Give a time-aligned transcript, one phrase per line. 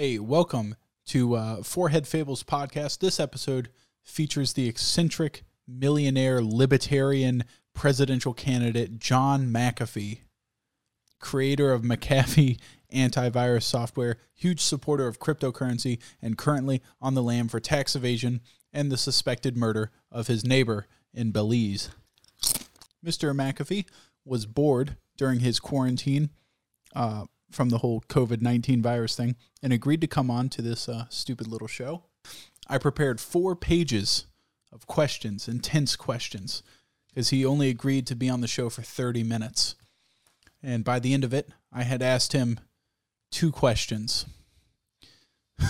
[0.00, 3.00] Hey, welcome to uh, Forehead Fables podcast.
[3.00, 3.68] This episode
[4.04, 7.42] features the eccentric millionaire libertarian
[7.74, 10.20] presidential candidate John McAfee,
[11.18, 12.60] creator of McAfee
[12.94, 18.40] antivirus software, huge supporter of cryptocurrency, and currently on the lam for tax evasion
[18.72, 21.90] and the suspected murder of his neighbor in Belize.
[23.04, 23.34] Mr.
[23.34, 23.86] McAfee
[24.24, 26.30] was bored during his quarantine
[26.94, 30.88] uh, from the whole COVID 19 virus thing and agreed to come on to this
[30.88, 32.04] uh, stupid little show.
[32.68, 34.26] I prepared four pages
[34.72, 36.62] of questions, intense questions,
[37.08, 39.74] because he only agreed to be on the show for 30 minutes.
[40.62, 42.60] And by the end of it, I had asked him
[43.30, 44.26] two questions.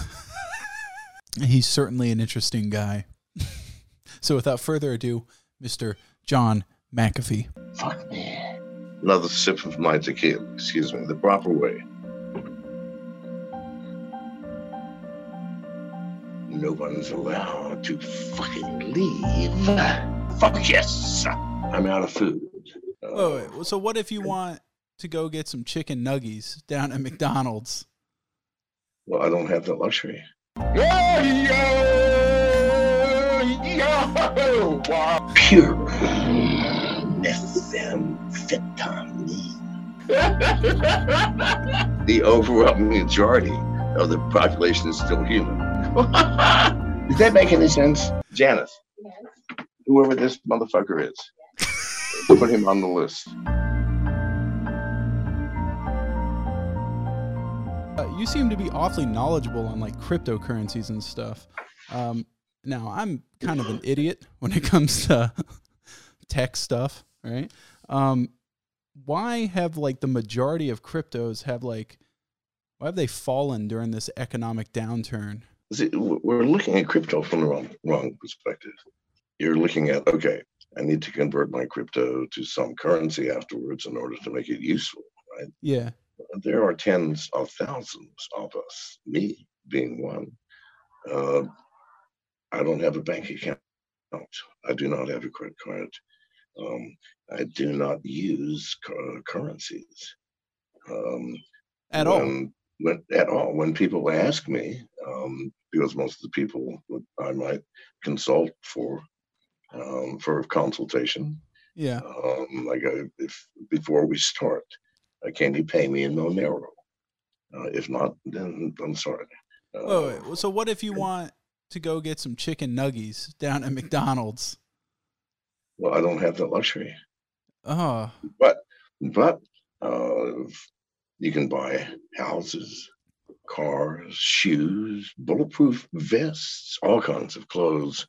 [1.41, 3.07] He's certainly an interesting guy.
[4.21, 5.27] so without further ado,
[5.63, 5.95] Mr.
[6.25, 7.49] John McAfee.
[7.77, 8.38] Fuck me.
[9.03, 11.83] Another sip of my tequila, excuse me, the proper way.
[16.49, 19.67] No one's allowed to fucking leave.
[20.39, 21.25] Fuck yes!
[21.27, 22.41] I'm out of food.
[23.03, 24.61] Oh, wait, well, so what if you want
[24.99, 27.87] to go get some chicken nuggies down at McDonald's?
[29.07, 30.23] well, I don't have that luxury.
[30.75, 31.29] Yo
[35.35, 35.77] pure
[38.49, 39.57] methamphetamine.
[42.07, 43.53] the overwhelming majority
[43.97, 45.59] of the population is still human.
[47.09, 48.11] Does that make any sense?
[48.33, 48.79] Janice,
[49.87, 51.15] whoever this motherfucker is,
[52.27, 53.29] put him on the list.
[57.99, 61.49] Uh, you seem to be awfully knowledgeable on like cryptocurrencies and stuff.
[61.91, 62.27] Um,
[62.65, 65.33] now, I'm kind of an idiot when it comes to
[66.29, 67.51] tech stuff, right?
[67.89, 68.29] Um,
[69.05, 71.99] why have like the majority of cryptos have like
[72.79, 75.43] why have they fallen during this economic downturn?
[75.73, 78.73] See, we're looking at crypto from the wrong, wrong perspective.
[79.39, 80.43] You're looking at, okay,
[80.77, 84.61] I need to convert my crypto to some currency afterwards in order to make it
[84.61, 85.03] useful,
[85.37, 85.49] right?
[85.61, 85.91] Yeah.
[86.43, 90.31] There are tens of thousands of us, me being one.
[91.11, 91.45] Uh,
[92.53, 93.59] I don't have a bank account.
[94.13, 95.91] I do not have a credit card.
[96.59, 96.97] Um,
[97.37, 100.17] I do not use cu- currencies.
[100.91, 101.35] Um,
[101.93, 102.19] At all.
[102.21, 103.55] when, When, at all.
[103.55, 107.63] When people ask me, um, because most of the people that I might
[108.03, 109.03] consult for
[109.75, 111.39] um, for consultation,
[111.75, 112.01] Yeah.
[112.01, 114.65] um, like uh, if before we start,
[115.27, 116.63] uh, can you pay me in Monero?
[117.55, 119.27] Uh, if not, then I'm sorry.
[119.75, 120.39] Uh, Wait, wait, wait.
[120.39, 121.33] So what if you want
[121.71, 124.57] to go get some chicken nuggies down at McDonald's?
[125.77, 126.95] Well, I don't have that luxury,
[127.65, 128.59] Oh, but
[129.01, 129.41] but
[129.83, 130.33] uh,
[131.19, 131.87] you can buy
[132.17, 132.89] houses,
[133.49, 138.07] cars, shoes, bulletproof vests, all kinds of clothes,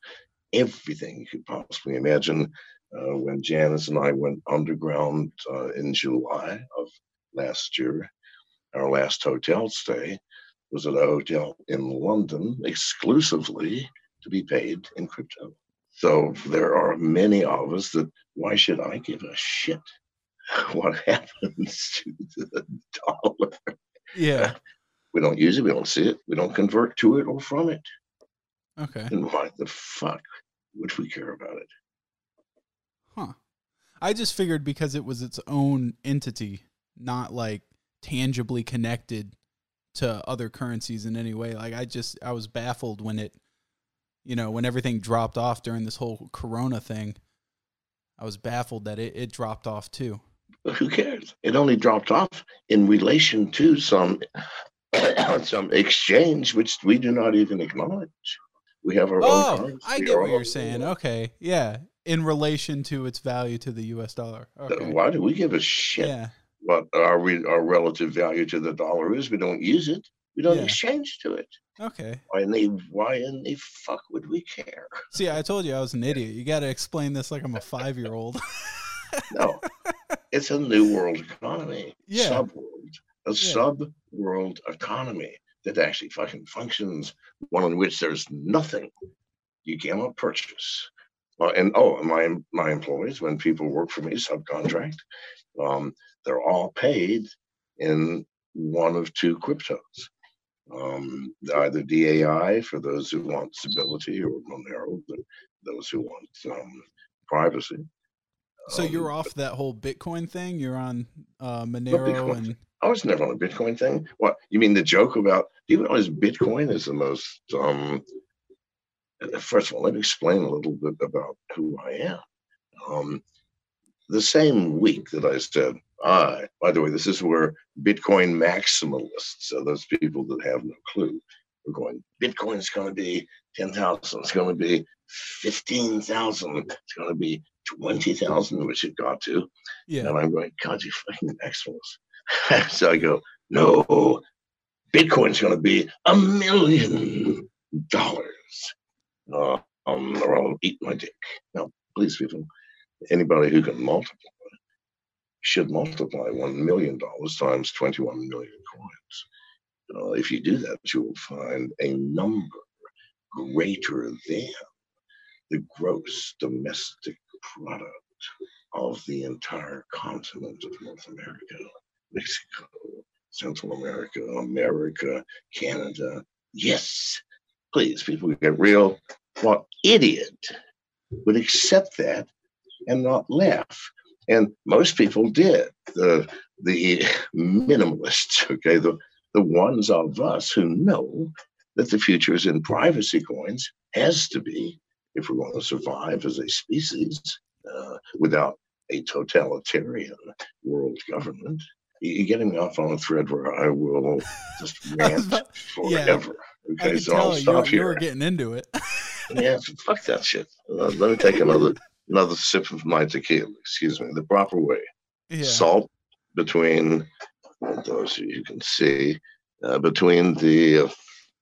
[0.52, 2.52] everything you could possibly imagine.
[2.96, 6.88] Uh, when Janice and I went underground uh, in July of
[7.34, 8.10] last year,
[8.74, 10.18] our last hotel stay
[10.72, 13.88] was at a hotel in London exclusively
[14.22, 15.52] to be paid in crypto.
[16.00, 19.82] So there are many of us that why should I give a shit
[20.72, 22.64] what happens to the
[23.06, 23.52] dollar?
[24.16, 24.54] yeah.
[25.12, 27.68] We don't use it, we don't see it, we don't convert to it or from
[27.68, 27.82] it.
[28.80, 29.08] Okay.
[29.10, 30.22] And why the fuck
[30.76, 31.66] would we care about it?
[33.16, 33.32] Huh.
[34.00, 36.62] I just figured because it was its own entity,
[36.96, 37.62] not like
[38.02, 39.34] tangibly connected
[39.96, 41.54] to other currencies in any way.
[41.56, 43.34] Like I just I was baffled when it
[44.24, 47.16] you know, when everything dropped off during this whole corona thing.
[48.18, 50.20] I was baffled that it, it dropped off too.
[50.62, 51.34] But who cares?
[51.42, 54.20] It only dropped off in relation to some
[55.42, 58.10] some exchange which we do not even acknowledge.
[58.84, 60.82] We have our own Oh, currency, I get what you're saying.
[60.82, 61.32] Okay.
[61.38, 61.78] Yeah.
[62.04, 64.48] In relation to its value to the US dollar.
[64.58, 64.90] Okay.
[64.90, 66.28] Why do we give a shit Yeah.
[66.60, 69.30] what our re- our relative value to the dollar is?
[69.30, 70.06] We don't use it.
[70.36, 70.64] We don't Yeah.
[70.64, 71.48] exchange to it.
[71.80, 72.20] Okay.
[72.28, 74.86] Why in the why in the fuck would we care?
[75.12, 76.34] See, I told you I was an idiot.
[76.34, 78.40] You got to explain this like I'm a 5-year-old.
[79.32, 79.60] No,
[80.30, 81.94] it's a new world economy.
[82.06, 82.28] Yeah.
[82.28, 82.94] Sub-world.
[83.26, 87.14] A sub-world economy that actually fucking functions,
[87.48, 88.88] one in which there's nothing
[89.64, 90.88] you cannot purchase.
[91.38, 94.96] Well, and oh, my my employees, when people work for me, subcontract,
[95.60, 95.92] um,
[96.24, 97.26] they're all paid
[97.78, 99.78] in one of two cryptos.
[100.74, 105.16] Um, either DAI for those who want stability, or Monero, for
[105.64, 106.82] those who want um,
[107.26, 107.84] privacy.
[108.68, 110.58] So Um, you're off that whole Bitcoin thing.
[110.60, 111.06] You're on
[111.40, 114.08] uh, Monero and I was never on a Bitcoin thing.
[114.18, 118.02] What you mean the joke about do you realize Bitcoin is the most um
[119.38, 122.18] first of all, let me explain a little bit about who I am.
[122.88, 123.22] Um
[124.08, 129.40] the same week that I said, I, by the way, this is where Bitcoin maximalists,
[129.40, 131.20] so those people that have no clue,
[131.68, 133.26] are going, Bitcoin's going to be
[133.56, 139.48] 10,000, it's going to be 15,000, it's going to be 20,000, which it got to.
[139.86, 140.08] Yeah.
[140.08, 142.70] And I'm going, God, you fucking maximalists.
[142.70, 143.20] so I go,
[143.50, 144.22] no,
[144.94, 147.48] Bitcoin's going to be a million
[147.88, 148.26] dollars.
[149.32, 151.14] Uh, um, or I'll eat my dick.
[151.54, 152.44] Now, please, people,
[153.10, 154.16] anybody who can multiply
[155.42, 156.98] should multiply $1 million
[157.38, 159.26] times 21 million coins.
[159.94, 162.58] Uh, if you do that, you will find a number
[163.32, 164.48] greater than
[165.50, 167.16] the gross domestic
[167.54, 167.94] product
[168.74, 171.56] of the entire continent of North America,
[172.12, 172.66] Mexico,
[173.30, 176.24] Central America, America, Canada.
[176.52, 177.20] Yes,
[177.72, 178.98] please, people get real.
[179.40, 180.46] What idiot
[181.10, 182.28] would accept that
[182.86, 183.90] and not laugh?
[184.30, 185.68] And most people did.
[185.94, 186.26] The
[186.62, 187.02] the
[187.36, 188.96] minimalists, okay, the
[189.34, 191.30] the ones of us who know
[191.76, 194.80] that the future is in privacy coins has to be
[195.14, 197.20] if we're going to survive as a species
[197.72, 198.58] uh, without
[198.90, 200.16] a totalitarian
[200.64, 201.60] world government.
[202.00, 204.20] You're getting me off on a thread where I will
[204.60, 205.48] just rant about-
[205.84, 206.04] yeah.
[206.04, 206.36] forever.
[206.40, 207.84] I Okay, so I'll tell you, stop were- you here.
[207.84, 208.66] were getting into it.
[209.34, 210.48] Yeah, fuck that shit.
[210.68, 211.74] Uh, let me take another
[212.10, 213.52] another sip of my tequila.
[213.60, 214.80] Excuse me, the proper way.
[215.30, 215.44] yeah.
[215.44, 215.90] Salt
[216.34, 217.06] between
[217.84, 219.18] those you can see
[219.62, 220.88] uh, between the uh,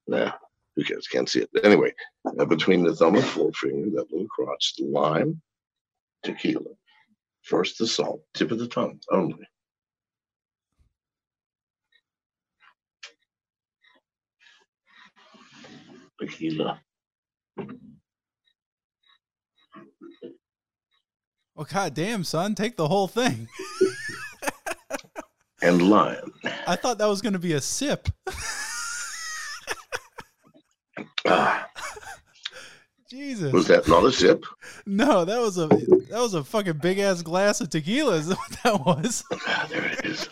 [0.06, 0.32] nah,
[0.76, 1.06] who cares?
[1.08, 1.50] Can't see it.
[1.64, 1.92] Anyway,
[2.38, 5.40] uh, between the thumb and forefinger, that little crotch, the lime,
[6.22, 6.70] tequila.
[7.42, 9.48] First the salt, tip of the tongue only.
[16.20, 16.80] Tequila.
[21.58, 23.48] Well, god damn, son, take the whole thing.
[25.62, 26.32] and lime.
[26.68, 28.08] I thought that was going to be a sip.
[31.26, 31.68] Ah,
[33.10, 33.52] Jesus.
[33.52, 34.44] was that not a sip?
[34.86, 38.14] No, that was a that was a fucking big ass glass of tequila.
[38.14, 39.24] Is what that was?
[39.48, 40.28] Ah, there it is.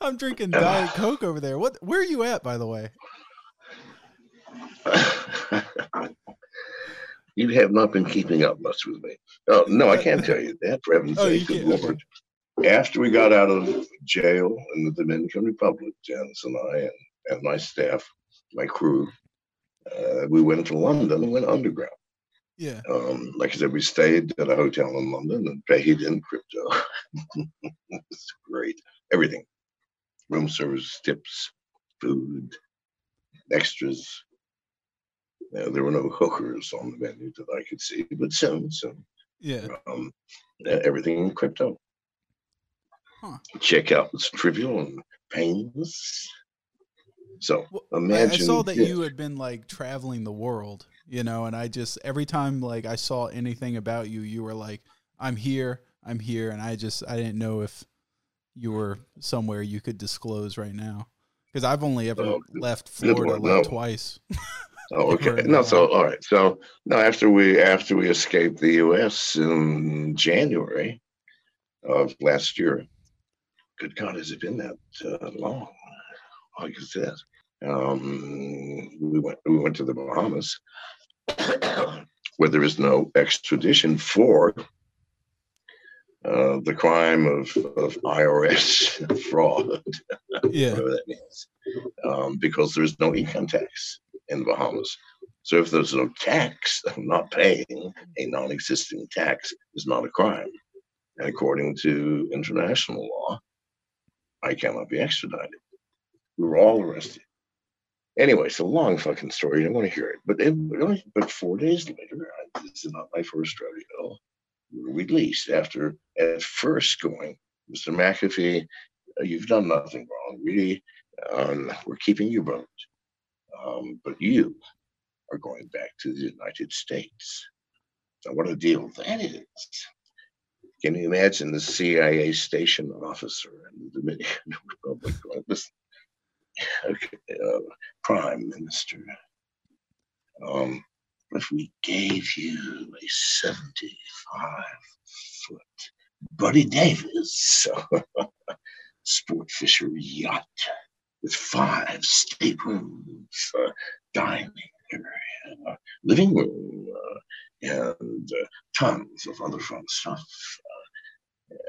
[0.00, 1.58] I'm drinking Diet Coke over there.
[1.58, 1.76] What?
[1.82, 2.88] Where are you at, by the way?
[7.36, 9.14] you have not been keeping up much with me.
[9.48, 11.66] Oh, no, I can't tell you that, for heaven's Oh, sake, good.
[11.66, 12.02] Lord.
[12.64, 16.90] After we got out of jail in the Dominican Republic, Janice and I and,
[17.28, 18.08] and my staff,
[18.54, 19.08] my crew,
[19.94, 21.90] uh, we went to London and went underground.
[22.56, 22.80] Yeah.
[22.90, 26.82] Um, like I said, we stayed at a hotel in London and paid in crypto.
[27.90, 28.80] it's great.
[29.12, 29.44] Everything.
[30.30, 31.52] Room service, tips,
[32.00, 32.50] food,
[33.52, 34.08] extras.
[35.56, 39.04] Uh, there were no hookers on the menu that I could see, but soon, soon.
[39.40, 39.68] Yeah.
[39.86, 40.12] Um,
[40.66, 41.78] everything in crypto.
[43.20, 43.38] Huh.
[43.58, 45.00] Checkout was trivial and
[45.30, 46.28] painless.
[47.40, 48.32] So Well, imagine.
[48.32, 51.98] I saw that you had been like traveling the world, you know, and I just
[52.04, 54.82] every time like I saw anything about you, you were like,
[55.18, 57.84] "I'm here, I'm here," and I just I didn't know if
[58.54, 61.08] you were somewhere you could disclose right now
[61.52, 63.62] because I've only ever Oh, left Florida like no.
[63.64, 64.18] twice.
[64.92, 65.42] Oh, okay.
[65.42, 66.22] No, so all right.
[66.22, 69.36] So no, after we after we escaped the U.S.
[69.36, 71.00] in January
[71.82, 72.86] of last year,
[73.78, 75.68] good God, has it been that uh, long?
[76.60, 77.14] Like I said,
[77.66, 80.58] um, we went we went to the Bahamas,
[82.36, 84.54] where there is no extradition for
[86.24, 89.82] uh, the crime of of IRS fraud
[90.50, 90.70] yeah.
[90.70, 91.48] whatever that means,
[92.04, 94.96] um, because there's no income tax in the Bahamas.
[95.42, 100.50] So if there's no tax, not paying a non-existing tax is not a crime.
[101.18, 103.38] And according to international law,
[104.42, 105.60] I cannot be extradited.
[106.36, 107.22] We were all arrested.
[108.18, 109.58] Anyway, it's a long fucking story.
[109.58, 110.20] You don't want to hear it.
[110.24, 110.54] But it,
[111.14, 112.28] but four days later,
[112.62, 114.16] this is not my first rodeo.
[114.72, 117.36] We were released after at first going,
[117.70, 117.94] Mr.
[117.94, 118.66] McAfee,
[119.20, 120.40] uh, you've done nothing wrong.
[120.44, 120.82] We,
[121.32, 122.66] um, we're keeping you boat.
[123.64, 124.56] Um, but you
[125.32, 127.44] are going back to the United States.
[128.24, 129.42] Now, what a deal that is.
[130.82, 135.14] Can you imagine the CIA station officer in the Dominican Republic
[135.48, 135.72] listen,
[136.86, 137.58] okay, uh,
[138.02, 139.02] Prime Minister,
[140.46, 140.84] um,
[141.32, 144.64] if we gave you a 75
[145.48, 145.60] foot
[146.32, 147.66] Buddy Davis
[149.04, 150.46] sport fisher yacht
[151.22, 153.70] with five staterooms, uh,
[154.14, 154.50] dining
[154.92, 158.46] area, living room, uh, and uh,
[158.78, 160.24] tons of other fun stuff.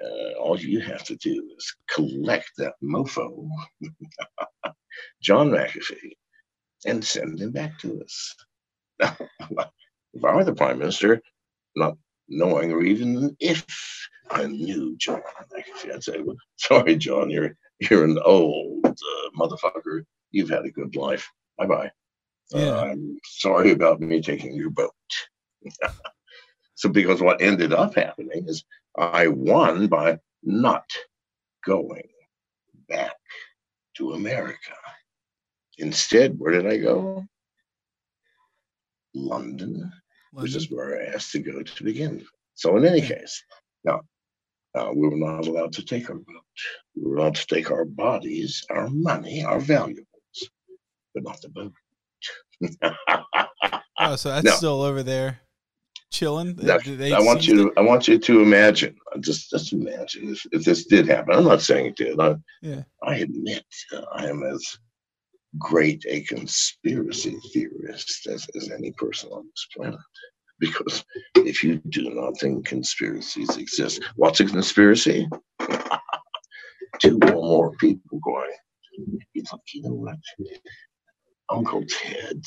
[0.03, 3.47] Uh, all you have to do is collect that mofo,
[5.23, 6.13] John McAfee,
[6.85, 8.35] and send him back to us.
[9.01, 11.21] if I were the prime minister,
[11.75, 11.97] not
[12.29, 13.65] knowing or even if
[14.31, 15.21] I knew John
[15.53, 17.57] McAfee, I'd say, well, "Sorry, John, you're
[17.89, 20.03] you're an old uh, motherfucker.
[20.31, 21.29] You've had a good life.
[21.57, 21.91] Bye bye.
[22.51, 22.71] Yeah.
[22.71, 24.91] Uh, I'm sorry about me taking your boat."
[26.75, 28.63] so, because what ended up happening is
[28.97, 30.85] I won by not
[31.65, 32.09] going
[32.87, 33.15] back
[33.95, 34.73] to America.
[35.77, 37.25] Instead, where did I go?
[39.13, 39.91] London, London,
[40.31, 42.25] which is where I asked to go to begin.
[42.53, 43.43] So, in any case,
[43.83, 44.01] now
[44.77, 46.43] uh, we were not allowed to take our boat.
[46.95, 50.07] We were allowed to take our bodies, our money, our valuables,
[51.13, 51.73] but not the boat.
[53.99, 54.51] oh, so that's no.
[54.51, 55.41] still over there,
[56.11, 56.57] chilling.
[57.13, 58.95] I want you to, to, I want you to imagine.
[59.19, 61.35] Just, just imagine if, if this did happen.
[61.35, 62.19] I'm not saying it did.
[62.19, 62.83] I, yeah.
[63.03, 64.77] I admit uh, I am as
[65.57, 69.99] great a conspiracy theorist as, as any person on this planet.
[70.59, 75.27] Because if you do not think conspiracies exist, what's a conspiracy?
[77.01, 78.51] Two or more people going,
[79.73, 80.17] you know what?
[81.49, 82.43] Uncle Ted,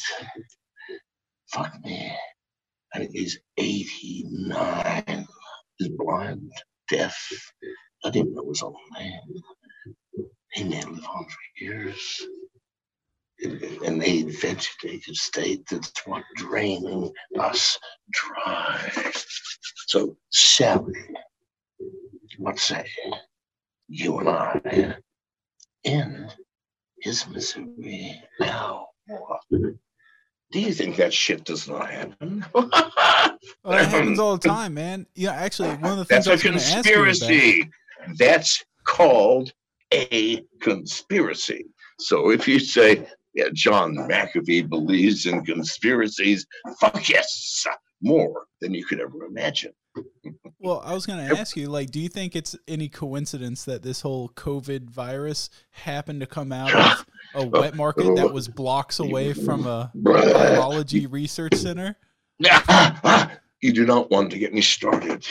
[1.53, 2.13] fuck me.
[2.95, 5.29] And he's 89.
[5.79, 6.51] He's blind,
[6.91, 7.17] deaf.
[8.05, 9.43] I didn't know his own name.
[10.53, 12.23] He may live on for years
[13.43, 17.79] an a vegetative state that's what draining us
[18.13, 18.91] dry.
[19.89, 20.95] So, Sally,
[22.39, 22.87] what say
[23.89, 24.97] you and I
[25.85, 26.31] in
[27.01, 28.89] his misery now?
[29.51, 32.45] Do you think that shit does not happen?
[32.55, 32.69] well,
[33.65, 35.07] it happens all the time, man.
[35.15, 37.71] Yeah, actually, one of the things that's a conspiracy.
[38.17, 39.53] That's called
[39.93, 41.67] a conspiracy.
[41.99, 46.47] So if you say yeah, John McAfee believes in conspiracies.
[46.81, 47.67] Fuck yes,
[48.03, 49.73] more than you could ever imagine.
[50.59, 53.83] well, I was going to ask you, like, do you think it's any coincidence that
[53.83, 58.99] this whole COVID virus happened to come out of a wet market that was blocks
[58.99, 61.97] away from a biology research center?
[63.63, 65.27] You do not want to get me started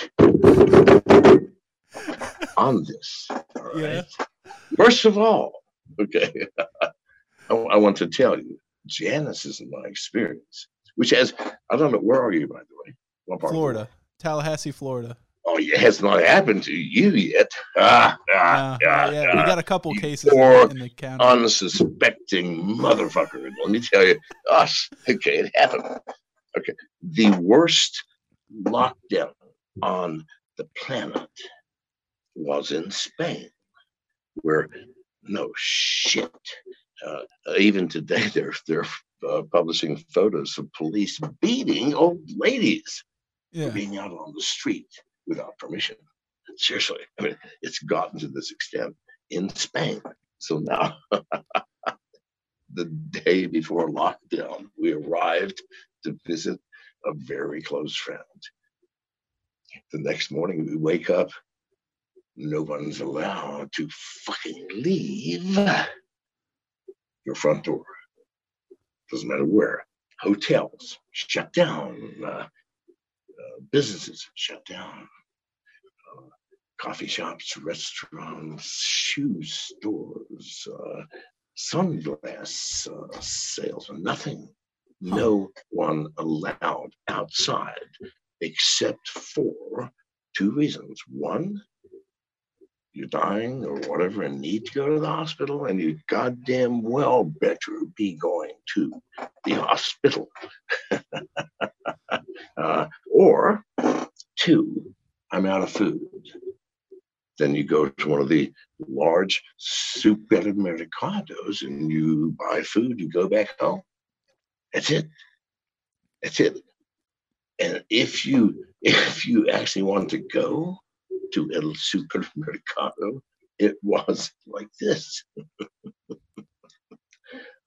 [2.55, 3.27] on this.
[3.75, 4.03] Yeah.
[4.75, 5.63] First of all,
[5.99, 6.31] okay.
[7.49, 11.33] I, I want to tell you, Janice is my experience, which has,
[11.69, 13.39] I don't know, where are you, by the way?
[13.39, 13.87] Florida,
[14.19, 15.17] Tallahassee, Florida.
[15.45, 17.51] Oh, it has not happened to you yet.
[17.77, 21.23] Ah, ah, ah, yeah, we got a couple cases in the county.
[21.23, 23.49] Unsuspecting motherfucker.
[23.61, 24.19] Let me tell you,
[24.51, 24.89] us.
[25.07, 25.99] Okay, it happened.
[26.57, 28.03] Okay, the worst
[28.63, 29.31] lockdown
[29.81, 30.25] on
[30.57, 31.29] the planet
[32.35, 33.49] was in Spain,
[34.41, 34.67] where
[35.23, 36.31] no shit
[37.05, 37.21] uh,
[37.57, 38.85] even today, they're they're
[39.27, 43.03] uh, publishing photos of police beating old ladies
[43.51, 43.67] yeah.
[43.67, 44.89] for being out on the street
[45.27, 45.95] without permission.
[46.57, 48.95] Seriously, I mean, it's gotten to this extent
[49.29, 50.01] in Spain.
[50.39, 50.97] So now,
[52.73, 55.61] the day before lockdown, we arrived
[56.03, 56.59] to visit
[57.05, 58.21] a very close friend.
[59.91, 61.29] The next morning, we wake up,
[62.35, 65.57] no one's allowed to fucking leave
[67.29, 67.85] your front door.
[69.11, 69.85] Doesn't matter where.
[70.19, 72.11] Hotels shut down.
[72.25, 75.07] Uh, uh, businesses shut down.
[76.09, 76.23] Uh,
[76.81, 81.03] coffee shops, restaurants, shoe stores, uh,
[81.55, 84.49] sunglass uh, sales, nothing.
[84.99, 87.91] No one allowed outside
[88.41, 89.91] except for
[90.35, 90.99] two reasons.
[91.07, 91.61] One,
[92.99, 97.23] you're dying or whatever and need to go to the hospital, and you goddamn well
[97.23, 99.01] better be going to
[99.45, 100.27] the hospital.
[102.57, 103.63] uh, or
[104.37, 104.93] two,
[105.31, 106.01] I'm out of food.
[107.37, 108.51] Then you go to one of the
[108.85, 113.81] large supermercados and you buy food, you go back home.
[114.73, 115.07] That's it.
[116.21, 116.59] That's it.
[117.59, 120.79] And if you if you actually want to go,
[121.33, 123.21] to El Supermercado,
[123.57, 125.23] it was like this.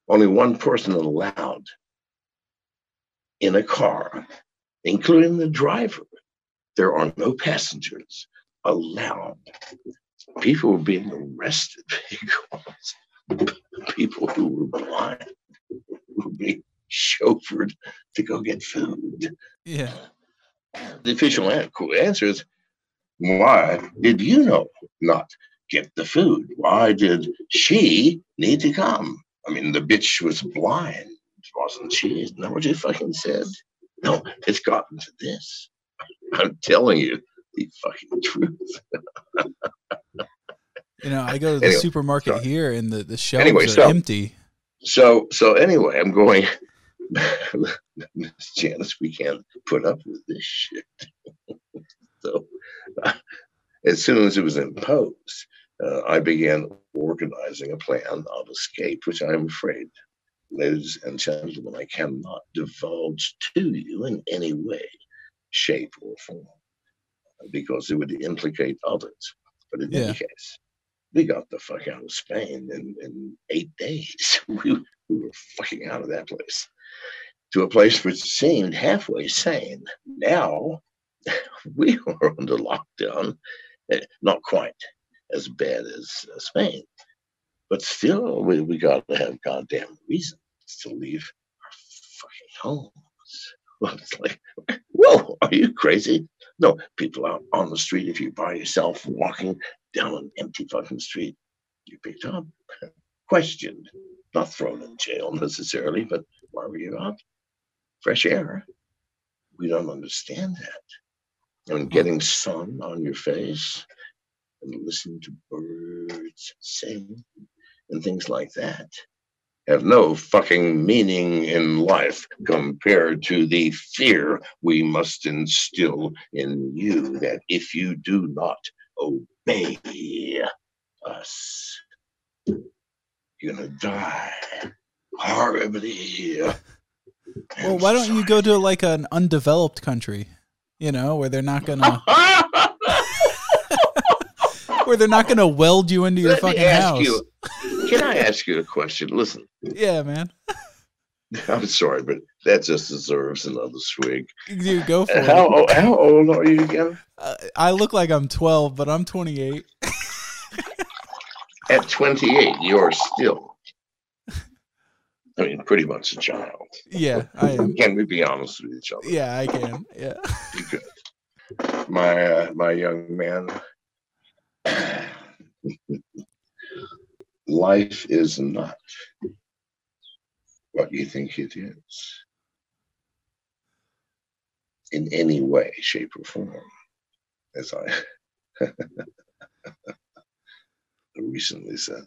[0.08, 1.66] Only one person allowed
[3.40, 4.26] in a car,
[4.84, 6.02] including the driver.
[6.76, 8.26] There are no passengers
[8.64, 9.38] allowed
[10.40, 11.84] people were being arrested
[12.20, 12.94] because
[13.96, 15.26] people who were blind
[16.16, 17.72] were being chauffeured
[18.14, 19.36] to go get food.
[19.64, 19.92] Yeah.
[21.02, 22.44] The official answer is,
[23.22, 24.66] why did you know
[25.00, 25.30] not
[25.70, 26.48] get the food?
[26.56, 29.22] Why did she need to come?
[29.46, 31.08] I mean, the bitch was blind,
[31.56, 32.22] wasn't she?
[32.22, 33.46] Isn't that what you fucking said?
[34.02, 35.70] No, it's gotten to this.
[36.34, 37.20] I'm telling you
[37.54, 38.58] the fucking truth.
[41.04, 43.64] you know, I go to the anyway, supermarket so, here and the, the shelves anyway,
[43.66, 44.34] are so, empty.
[44.82, 46.44] So so anyway, I'm going
[48.14, 50.84] Miss Janice, we can't put up with this shit.
[52.20, 52.46] so
[53.84, 55.46] as soon as it was imposed,
[55.82, 59.88] uh, I began organizing a plan of escape, which I'm afraid,
[60.50, 64.88] ladies and gentlemen, I cannot divulge to you in any way,
[65.50, 66.46] shape, or form,
[67.50, 69.34] because it would implicate others.
[69.70, 70.00] But in yeah.
[70.00, 70.58] any case,
[71.14, 74.40] we got the fuck out of Spain in, in eight days.
[74.48, 76.68] we, we were fucking out of that place
[77.52, 79.84] to a place which seemed halfway sane.
[80.06, 80.80] Now
[81.76, 83.38] we are under lockdown,
[83.90, 84.74] Eh, not quite
[85.32, 86.82] as bad as Spain,
[87.68, 90.40] but still we, we got to have goddamn reasons
[90.82, 91.28] to leave
[91.64, 91.70] our
[92.20, 92.92] fucking homes.
[93.80, 94.40] Well, it's like,
[94.92, 96.28] whoa, are you crazy?
[96.60, 99.58] No, people out on the street, if you're by yourself walking
[99.92, 101.36] down an empty fucking street,
[101.86, 102.46] you're picked up,
[103.28, 103.90] questioned,
[104.36, 106.22] not thrown in jail necessarily, but
[106.52, 107.18] why were you out?
[108.02, 108.64] Fresh air.
[109.58, 111.01] We don't understand that.
[111.68, 113.86] And getting sun on your face,
[114.62, 117.24] and listening to birds sing
[117.90, 118.88] and things like that
[119.68, 127.18] have no fucking meaning in life compared to the fear we must instill in you
[127.20, 128.58] that if you do not
[129.00, 130.42] obey
[131.06, 131.80] us,
[132.46, 134.32] you're gonna die
[135.16, 136.40] horribly.
[137.62, 140.26] Well, why don't you go to like an undeveloped country,
[140.82, 142.02] you know, where they're not gonna
[144.84, 147.00] where they're not going to weld you into your Let fucking house.
[147.00, 147.22] You,
[147.88, 149.08] can I ask you a question?
[149.10, 149.46] Listen.
[149.62, 150.32] Yeah, man.
[151.48, 154.26] I'm sorry, but that just deserves another swig.
[154.48, 155.70] You go for how, it.
[155.70, 156.98] How old are you again?
[157.16, 159.64] Uh, I look like I'm 12, but I'm 28.
[161.70, 163.51] At 28, you're still,
[165.38, 166.66] I mean, pretty much a child.
[166.90, 167.74] Yeah, I am.
[167.76, 169.08] Can we be honest with each other?
[169.08, 169.84] Yeah, I can.
[169.96, 170.14] Yeah.
[170.70, 170.82] Good.
[171.88, 173.48] My uh, my young man,
[177.48, 178.76] Life is not
[180.72, 182.24] what you think it is
[184.92, 186.54] in any way, shape, or form,
[187.56, 188.66] as I
[191.16, 192.04] recently said.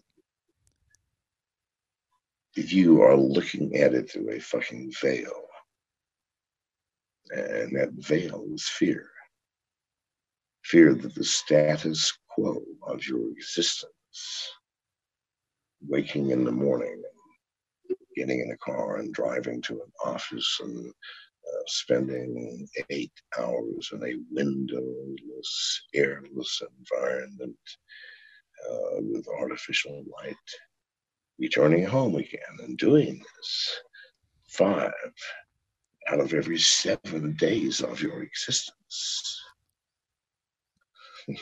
[2.56, 5.48] You are looking at it through a fucking veil.
[7.32, 9.10] And that veil is fear.
[10.64, 14.50] Fear that the status quo of your existence.
[15.88, 17.04] Waking in the morning,
[18.16, 24.04] getting in a car and driving to an office and uh, spending eight hours in
[24.04, 27.58] a windowless, airless environment
[28.70, 30.36] uh, with artificial light,
[31.40, 33.80] returning home again and doing this
[34.48, 34.92] five
[36.10, 39.42] out of every seven days of your existence.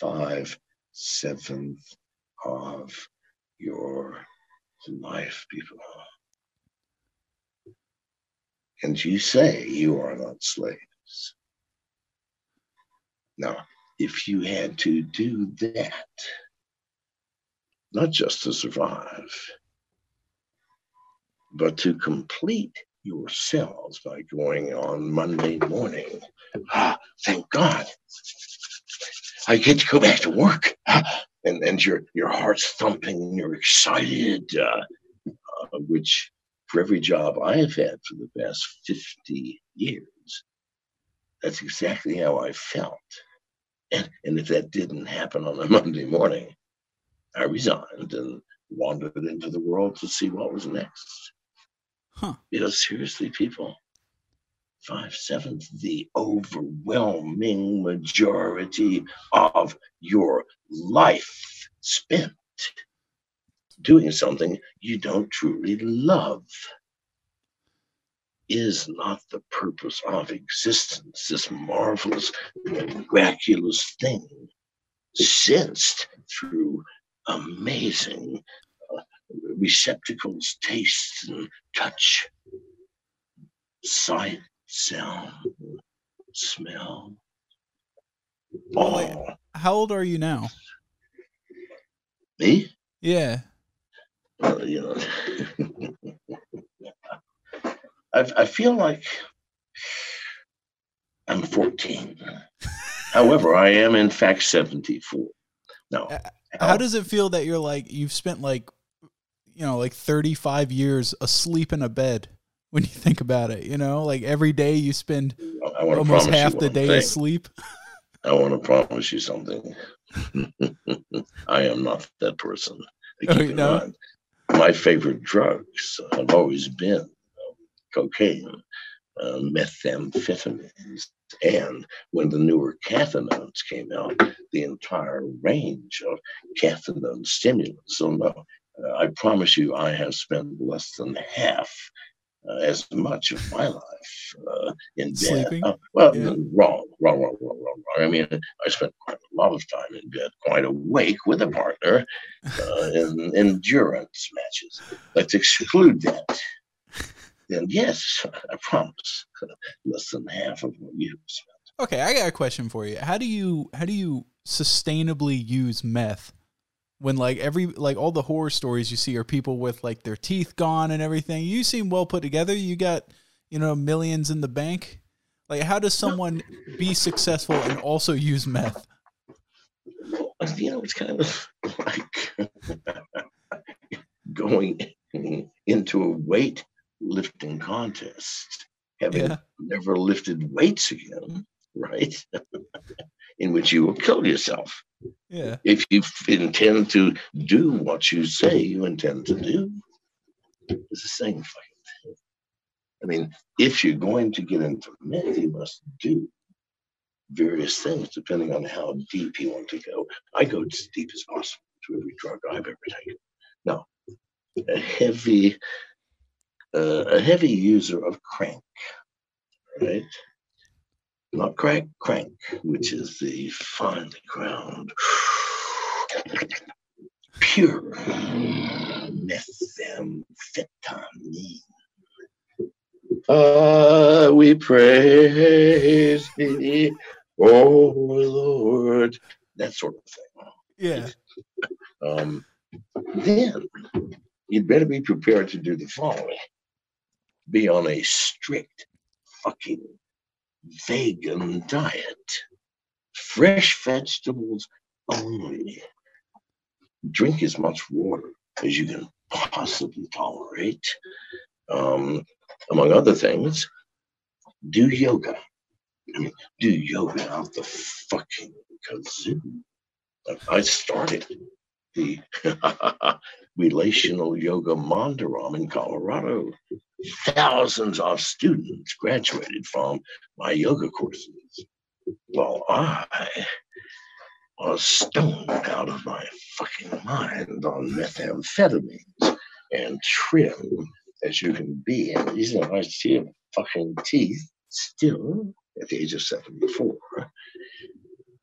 [0.00, 0.58] five
[0.92, 1.84] seventh
[2.44, 2.92] of
[3.58, 4.18] your
[4.88, 5.78] life, people.
[8.82, 11.34] And you say you are not slaves.
[13.38, 13.56] Now,
[13.98, 15.94] if you had to do that,
[17.94, 19.30] not just to survive,
[21.54, 26.20] but to complete yourselves by going on Monday morning.
[26.72, 27.86] Ah, thank God.
[29.48, 30.76] I get to go back to work.
[30.86, 31.02] Ah,
[31.44, 34.82] and, and your, your heart's thumping, you're excited, uh,
[35.28, 36.30] uh, which
[36.66, 40.44] for every job I've had for the past 50 years,
[41.42, 42.98] that's exactly how I felt.
[43.90, 46.54] And, and if that didn't happen on a Monday morning,
[47.34, 51.32] I resigned and wandered into the world to see what was next.
[52.14, 52.34] Huh.
[52.50, 53.74] You know, seriously, people,
[54.80, 62.32] five sevenths, the overwhelming majority of your life spent
[63.80, 66.44] doing something you don't truly love
[68.48, 72.30] is not the purpose of existence, this marvelous,
[72.64, 74.48] miraculous thing
[75.14, 76.84] sensed through
[77.28, 78.42] amazing
[78.92, 79.02] uh,
[79.58, 82.28] receptacles, taste and touch,
[83.84, 85.32] sight, sound,
[86.32, 87.14] smell.
[88.76, 89.26] Oh.
[89.54, 90.48] how old are you now?
[92.38, 92.68] Me?
[93.00, 93.40] Yeah.
[94.42, 94.96] Uh, you know,
[98.14, 99.04] I, I feel like
[101.28, 102.18] I'm 14.
[103.12, 105.26] However, I am in fact 74.
[105.90, 106.08] No.
[106.60, 108.68] How does it feel that you're like you've spent like
[109.54, 112.28] you know like 35 years asleep in a bed
[112.72, 114.02] when you think about it, you know?
[114.02, 115.36] Like every day you spend
[115.78, 116.98] almost half the day thing.
[116.98, 117.48] asleep.
[118.24, 119.74] I want to promise you something.
[121.48, 122.78] I am not that person.
[123.28, 123.92] Oh, you know?
[124.50, 127.08] My favorite drugs have always been um,
[127.92, 128.50] cocaine,
[129.20, 131.06] uh, methamphetamines,
[131.42, 134.18] and when the newer cathinones came out,
[134.52, 136.18] the entire range of
[136.60, 137.98] cathinone stimulants.
[137.98, 141.70] So, no, uh, I promise you, I have spent less than half
[142.48, 145.60] uh, as much of my life uh, in bed.
[145.62, 146.34] Uh, well, yeah.
[146.52, 148.04] wrong, wrong, wrong, wrong, wrong, wrong.
[148.04, 151.48] I mean, I spent quite a lot of time in bed, quite awake with a
[151.48, 152.04] partner
[152.44, 154.80] uh, in endurance matches.
[155.14, 156.40] Let's exclude that.
[157.52, 159.26] Then yes, I promise,
[159.84, 161.52] less than half of what you spent.
[161.80, 162.96] Okay, I got a question for you.
[162.98, 166.32] How do you how do you sustainably use meth
[166.98, 170.16] when like every like all the horror stories you see are people with like their
[170.16, 171.44] teeth gone and everything.
[171.44, 172.54] You seem well put together.
[172.54, 173.04] You got,
[173.50, 175.00] you know, millions in the bank.
[175.48, 176.42] Like how does someone
[176.78, 178.86] be successful and also use meth?
[180.56, 182.32] You know, it's kind of like
[184.32, 184.78] going
[185.66, 186.64] into a weight
[187.02, 188.66] lifting contest,
[189.00, 189.36] having yeah.
[189.58, 191.44] never lifted weights again,
[191.76, 191.80] mm-hmm.
[191.80, 192.24] right?
[193.38, 194.82] in which you will kill yourself.
[195.28, 195.56] Yeah.
[195.64, 199.70] If you intend to do what you say you intend to do,
[200.68, 202.14] it's the same fucking thing.
[203.02, 206.28] I mean, if you're going to get into meth, you must do
[207.30, 210.06] various things depending on how deep you want to go.
[210.34, 213.16] I go as deep as possible to every drug I've ever taken.
[213.64, 213.86] Now,
[214.68, 215.58] a heavy,
[216.74, 218.62] uh, a heavy user of crank,
[219.80, 220.04] right?
[221.32, 222.32] not crack, crank,
[222.62, 224.92] which is the finely ground,
[227.40, 227.80] pure
[229.10, 230.24] methamphetamine.
[233.28, 236.92] Ah, we praise thee,
[237.38, 239.18] oh Lord.
[239.56, 240.24] That sort of thing.
[240.78, 241.08] Yeah.
[242.02, 242.44] Um,
[243.14, 243.68] then
[244.48, 246.36] you'd better be prepared to do the following
[247.50, 248.86] be on a strict
[249.42, 249.82] fucking
[250.86, 252.32] vegan diet,
[253.14, 254.68] fresh vegetables
[255.12, 255.82] only.
[257.10, 258.30] Drink as much water
[258.62, 260.86] as you can possibly tolerate.
[261.68, 262.24] Um,
[262.70, 263.68] among other things,
[264.70, 265.36] do yoga.
[266.14, 268.52] I mean, do yoga out the fucking
[268.88, 269.40] kazoo.
[270.48, 271.26] I started
[271.94, 272.20] the
[273.56, 276.50] relational yoga mandiram in Colorado
[277.26, 280.00] thousands of students graduated from
[280.38, 281.66] my yoga courses.
[282.28, 283.06] while I
[284.58, 286.24] was stoned out of my
[286.56, 289.36] fucking mind on methamphetamines
[289.72, 290.88] and trim
[291.24, 292.12] as you can be.
[292.12, 296.96] And these are my teeth, fucking teeth still at the age of 74.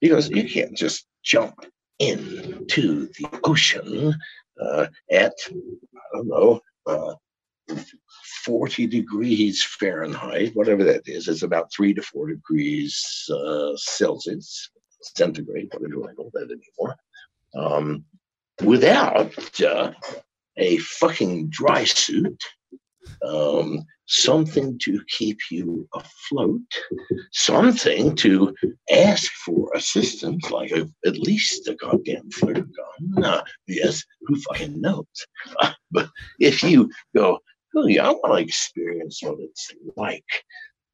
[0.01, 1.55] Because you can't just jump
[1.99, 4.13] into the ocean
[4.59, 7.15] uh, at, I don't know, uh,
[8.43, 14.69] 40 degrees Fahrenheit, whatever that is, it's about three to four degrees uh, Celsius,
[15.01, 16.95] centigrade, whatever to call that anymore,
[17.55, 18.03] um,
[18.63, 19.91] without uh,
[20.57, 22.41] a fucking dry suit,
[23.25, 26.61] um, something to keep you afloat,
[27.31, 28.53] something to
[28.91, 33.23] ask for assistance, like a, at least a goddamn flare gun.
[33.23, 35.05] Uh, yes, who fucking knows?
[35.61, 37.39] Uh, but if you go,
[37.75, 40.23] oh yeah, I want to experience what it's like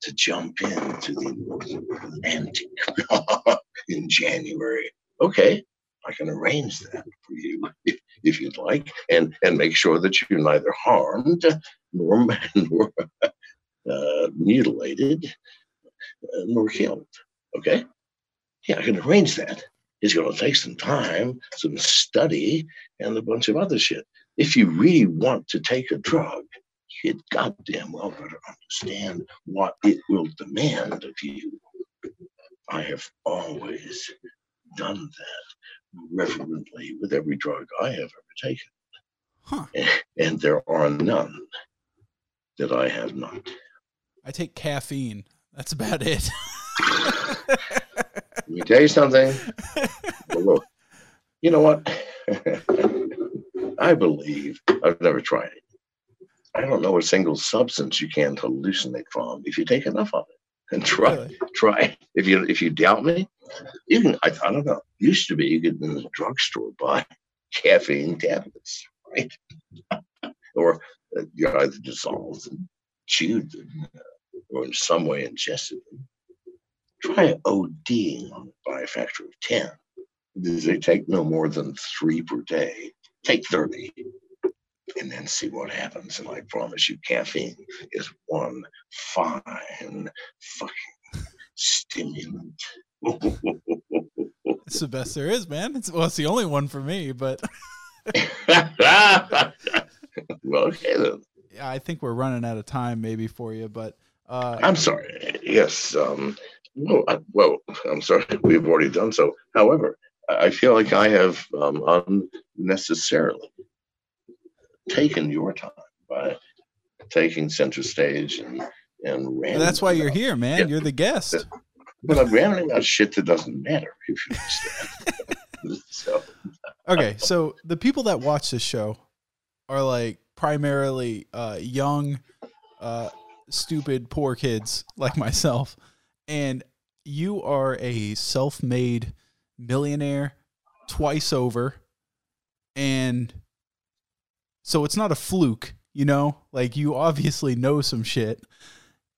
[0.03, 2.67] to jump into the Atlantic
[3.87, 4.91] in January.
[5.21, 5.63] Okay,
[6.07, 10.19] I can arrange that for you if, if you'd like, and and make sure that
[10.21, 11.43] you're neither harmed
[11.93, 12.91] nor, nor
[13.89, 15.25] uh, mutilated
[16.23, 17.07] uh, nor killed.
[17.57, 17.85] Okay,
[18.67, 19.63] yeah, I can arrange that.
[20.01, 22.67] It's going to take some time, some study,
[22.99, 24.05] and a bunch of other shit.
[24.37, 26.43] If you really want to take a drug,
[27.03, 31.59] you'd goddamn well better understand what it will demand of you.
[32.69, 34.11] I have always
[34.77, 35.64] done that.
[36.11, 38.67] Reverently with every drug I have ever taken.
[39.41, 39.65] Huh.
[40.17, 41.37] And there are none
[42.57, 43.49] that I have not.
[44.23, 45.25] I take caffeine.
[45.53, 46.29] That's about it.
[47.47, 49.33] Let me tell you something.
[50.29, 50.65] Well, look,
[51.41, 51.85] you know what?
[53.79, 55.63] I believe I've never tried it.
[56.55, 60.25] I don't know a single substance you can't hallucinate from if you take enough of
[60.29, 60.35] it.
[60.71, 61.37] And try, Really?
[61.53, 61.95] try.
[62.15, 63.27] If you if you doubt me,
[63.89, 64.17] can.
[64.23, 64.81] I, I don't know.
[64.99, 67.05] Used to be you could in the drugstore buy
[67.53, 69.31] caffeine tablets, right?
[70.55, 70.81] or
[71.17, 72.67] uh, you either dissolved them,
[73.07, 76.07] chewed them, uh, or in some way ingested them.
[77.03, 79.69] Try ODing on by a factor of ten.
[80.35, 82.91] They take no more than three per day.
[83.23, 83.91] Take thirty
[84.99, 86.19] and then see what happens.
[86.19, 87.55] And I promise you, caffeine
[87.91, 92.61] is one fine fucking stimulant.
[94.67, 95.75] It's the best there is, man.
[95.75, 97.41] It's well, it's the only one for me, but
[100.43, 101.21] well, okay then.
[101.53, 105.39] yeah, I think we're running out of time maybe for you, but uh I'm sorry.
[105.43, 105.95] Yes.
[105.95, 106.35] Um,
[106.75, 107.57] well, I, well,
[107.89, 108.25] I'm sorry.
[108.41, 109.33] We've already done so.
[109.53, 112.21] However, I feel like I have um,
[112.57, 113.51] unnecessarily
[114.89, 115.71] taken your time
[116.09, 116.37] by
[117.09, 118.63] taking center stage and
[119.03, 120.59] and well, that's why you're here, man.
[120.59, 120.65] Yeah.
[120.65, 121.45] You're the guest.
[122.05, 125.83] But I'm ranting about shit that doesn't matter, if you understand.
[125.89, 126.23] so,
[126.87, 128.97] Okay, so the people that watch this show
[129.67, 132.19] are like primarily uh young
[132.81, 133.09] uh
[133.49, 135.77] stupid poor kids like myself
[136.27, 136.61] and
[137.05, 139.13] you are a self-made
[139.57, 140.33] millionaire
[140.87, 141.75] twice over
[142.75, 143.33] and
[144.61, 146.37] so it's not a fluke you know?
[146.51, 148.43] Like you obviously know some shit.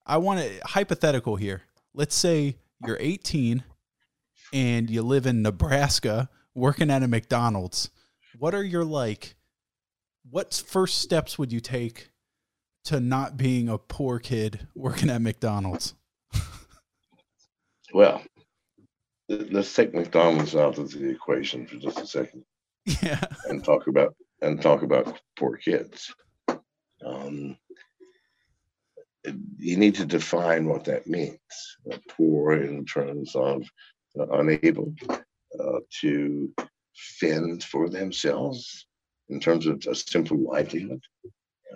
[0.06, 1.64] I want to hypothetical here.
[1.94, 3.64] Let's say you're 18
[4.54, 7.90] and you live in nebraska working at a mcdonald's
[8.38, 9.36] what are your like
[10.30, 12.12] what first steps would you take
[12.84, 15.94] to not being a poor kid working at mcdonald's?
[17.94, 18.22] Well,
[19.30, 22.44] let's take McDonald's out of the equation for just a second.
[23.04, 23.20] Yeah.
[23.50, 26.14] And talk about and talk about poor kids.
[27.06, 27.58] Um,
[29.58, 31.38] you need to define what that means.
[31.92, 33.64] Uh, poor in terms of
[34.20, 34.94] uh, unable
[35.60, 36.54] uh, to
[37.20, 38.88] fend for themselves,
[39.30, 41.02] in terms of a simple livelihood,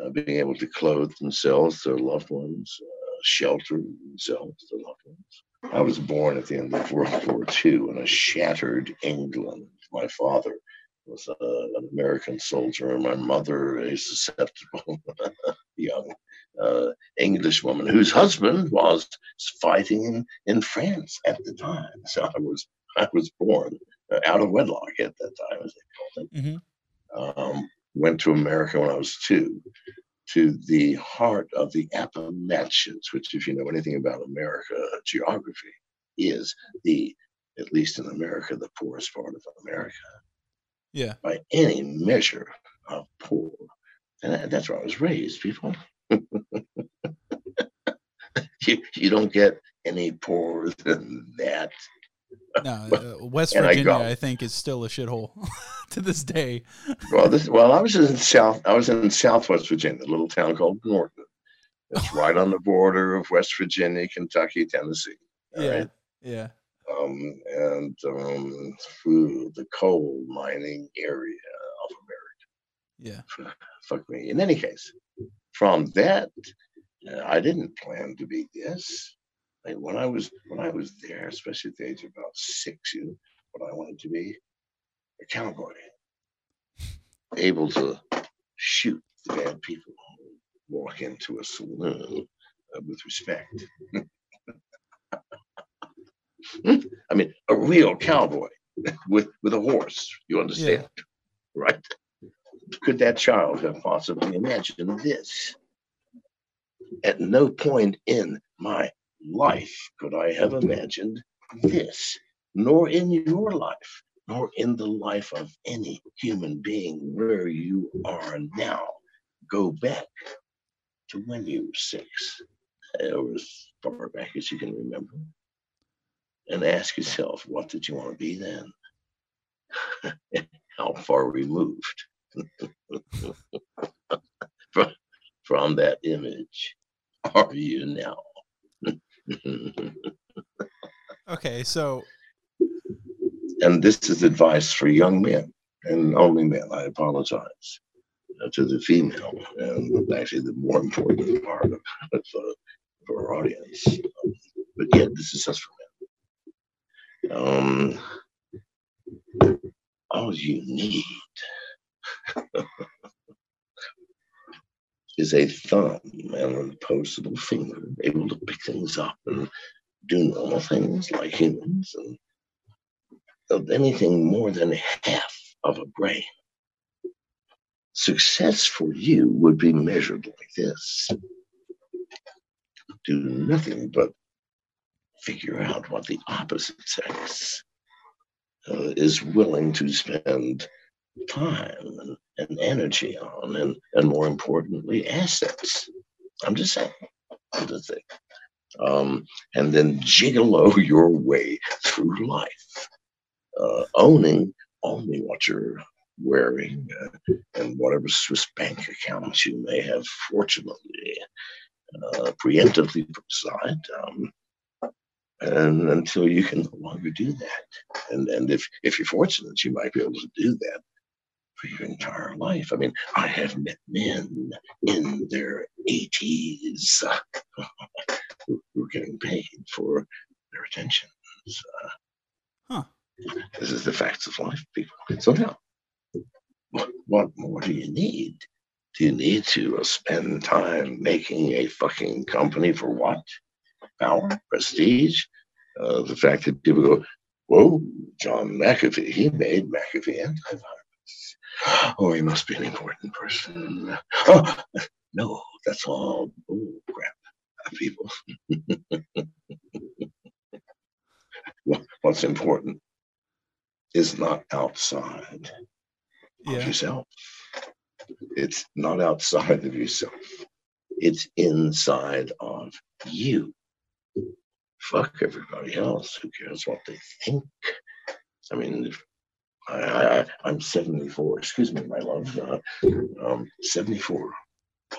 [0.02, 5.74] uh, being able to clothe themselves, their loved ones, uh, shelter themselves, their loved ones.
[5.74, 9.68] I was born at the end of World War II in a shattered England.
[9.92, 10.56] My father
[11.12, 11.36] was uh,
[11.78, 15.02] an American soldier, and my mother a susceptible
[15.76, 16.14] young
[16.62, 16.88] uh,
[17.20, 19.08] English woman whose husband was
[19.62, 22.02] fighting in, in France at the time.
[22.06, 23.78] So I was I was born
[24.12, 26.38] uh, out of wedlock at that time, as they called it.
[26.38, 26.58] mm-hmm.
[27.14, 29.62] Um, went to America when I was two,
[30.30, 35.74] to the heart of the Appalachians, which, if you know anything about America geography,
[36.18, 37.16] is the
[37.60, 39.94] at least in America the poorest part of America
[40.94, 42.48] yeah by any measure
[42.88, 43.52] of poor.
[44.24, 45.76] And that- that's where I was raised, people.
[48.68, 51.72] you, you don't get any poorer than that.
[52.64, 52.72] no
[53.22, 55.32] uh, west I virginia go- I, think is still a shithole
[55.92, 56.64] to this day
[57.12, 58.62] Well, this well, I was in South.
[58.66, 61.26] I was in Southwest Virginia, a little town called Norton.
[61.92, 65.16] It's right on the border of West Virginia, Kentucky, Tennessee.
[65.58, 65.90] yeah right?
[66.22, 66.48] yeah
[67.00, 71.38] Um, and um, through the coal mining area
[71.84, 73.24] of America.
[73.38, 73.46] yeah
[73.88, 74.30] fuck me.
[74.30, 74.92] In any case,
[75.54, 76.30] from that,
[77.10, 79.16] uh, I didn't plan to be this.
[79.66, 82.94] Like when I was when I was there, especially at the age of about six,
[82.94, 83.16] you know,
[83.52, 84.36] what I wanted to be
[85.22, 85.74] a cowboy,
[87.38, 88.00] able to
[88.56, 92.28] shoot the bad people who walk into a saloon
[92.76, 93.64] uh, with respect.
[96.66, 98.50] I mean, a real cowboy
[99.10, 100.10] with with a horse.
[100.28, 100.88] You understand,
[101.56, 101.86] right?
[102.82, 105.56] could that child have possibly imagined this?
[107.04, 108.90] At no point in my
[109.28, 111.22] life could I have imagined
[111.64, 112.18] this,
[112.56, 118.38] nor in your life, nor in the life of any human being where you are
[118.56, 118.88] now.
[119.50, 120.08] Go back
[121.10, 122.08] to when you were six,
[123.02, 125.14] or as far back as you can remember,
[126.50, 128.72] and ask yourself, what did you want to be then?
[130.78, 132.04] How far removed
[134.72, 134.92] from,
[135.44, 136.76] from that image
[137.36, 138.18] are you now?
[141.30, 142.04] okay so
[143.62, 146.68] and this is advice for young men and only men.
[146.72, 147.80] I apologize
[148.44, 151.80] uh, to the female, and actually the more important part of,
[152.14, 153.84] of, uh, our audience.
[154.78, 155.81] But yeah, this is just for men.
[157.30, 158.00] Um,
[160.10, 161.04] all you need
[165.18, 169.50] is a thumb and an opposable finger able to pick things up and
[170.08, 172.18] do normal things like humans and
[173.52, 176.24] of anything more than half of a brain.
[177.94, 181.10] Success for you would be measured like this.
[183.06, 184.12] Do nothing but
[185.22, 187.64] figure out what the opposite sex
[188.70, 190.68] uh, is willing to spend
[191.30, 195.90] time and, and energy on, and, and more importantly, assets.
[196.46, 196.92] I'm just saying.
[197.54, 198.02] I'm just saying.
[198.80, 202.88] Um, and then gigolo your way through life,
[203.60, 204.54] uh, owning
[204.84, 205.78] only what you're
[206.24, 211.18] wearing uh, and whatever Swiss bank accounts you may have fortunately
[212.04, 213.80] uh, preemptively put aside.
[214.04, 214.32] Um,
[215.42, 217.66] and until you can no longer do that.
[218.12, 220.82] And and if if you're fortunate, you might be able to do that
[221.56, 222.72] for your entire life.
[222.74, 224.52] I mean, I have met men
[224.88, 227.20] in their 80s uh,
[228.48, 230.08] who, who, are getting paid for
[230.52, 231.10] their attention.
[231.48, 231.90] Uh,
[232.70, 232.84] huh.
[233.60, 234.96] This is the facts of life, people.
[235.20, 235.58] So now,
[236.72, 238.38] what, what more do you need?
[238.98, 243.22] Do you need to uh, spend time making a fucking company for what?
[244.02, 245.24] Power, prestige.
[245.80, 247.06] Uh, the fact that people go,
[247.48, 247.82] whoa,
[248.20, 251.96] John McAfee, he made McAfee antivirus.
[252.00, 253.98] Oh, he must be an important person.
[254.28, 254.58] Oh,
[255.14, 257.14] no, that's all bull crap,
[257.76, 258.10] people.
[262.02, 262.82] What's important
[263.94, 265.52] is not outside
[266.46, 266.58] yeah.
[266.58, 267.08] of yourself.
[268.36, 270.14] It's not outside of yourself.
[270.90, 272.74] It's inside of
[273.06, 273.54] you
[274.80, 276.16] fuck everybody else.
[276.22, 277.44] Who cares what they think?
[278.52, 278.92] I mean,
[279.70, 281.40] I, I, am 74.
[281.40, 282.38] Excuse me, my love.
[282.38, 282.60] Uh,
[283.24, 284.32] um, 74.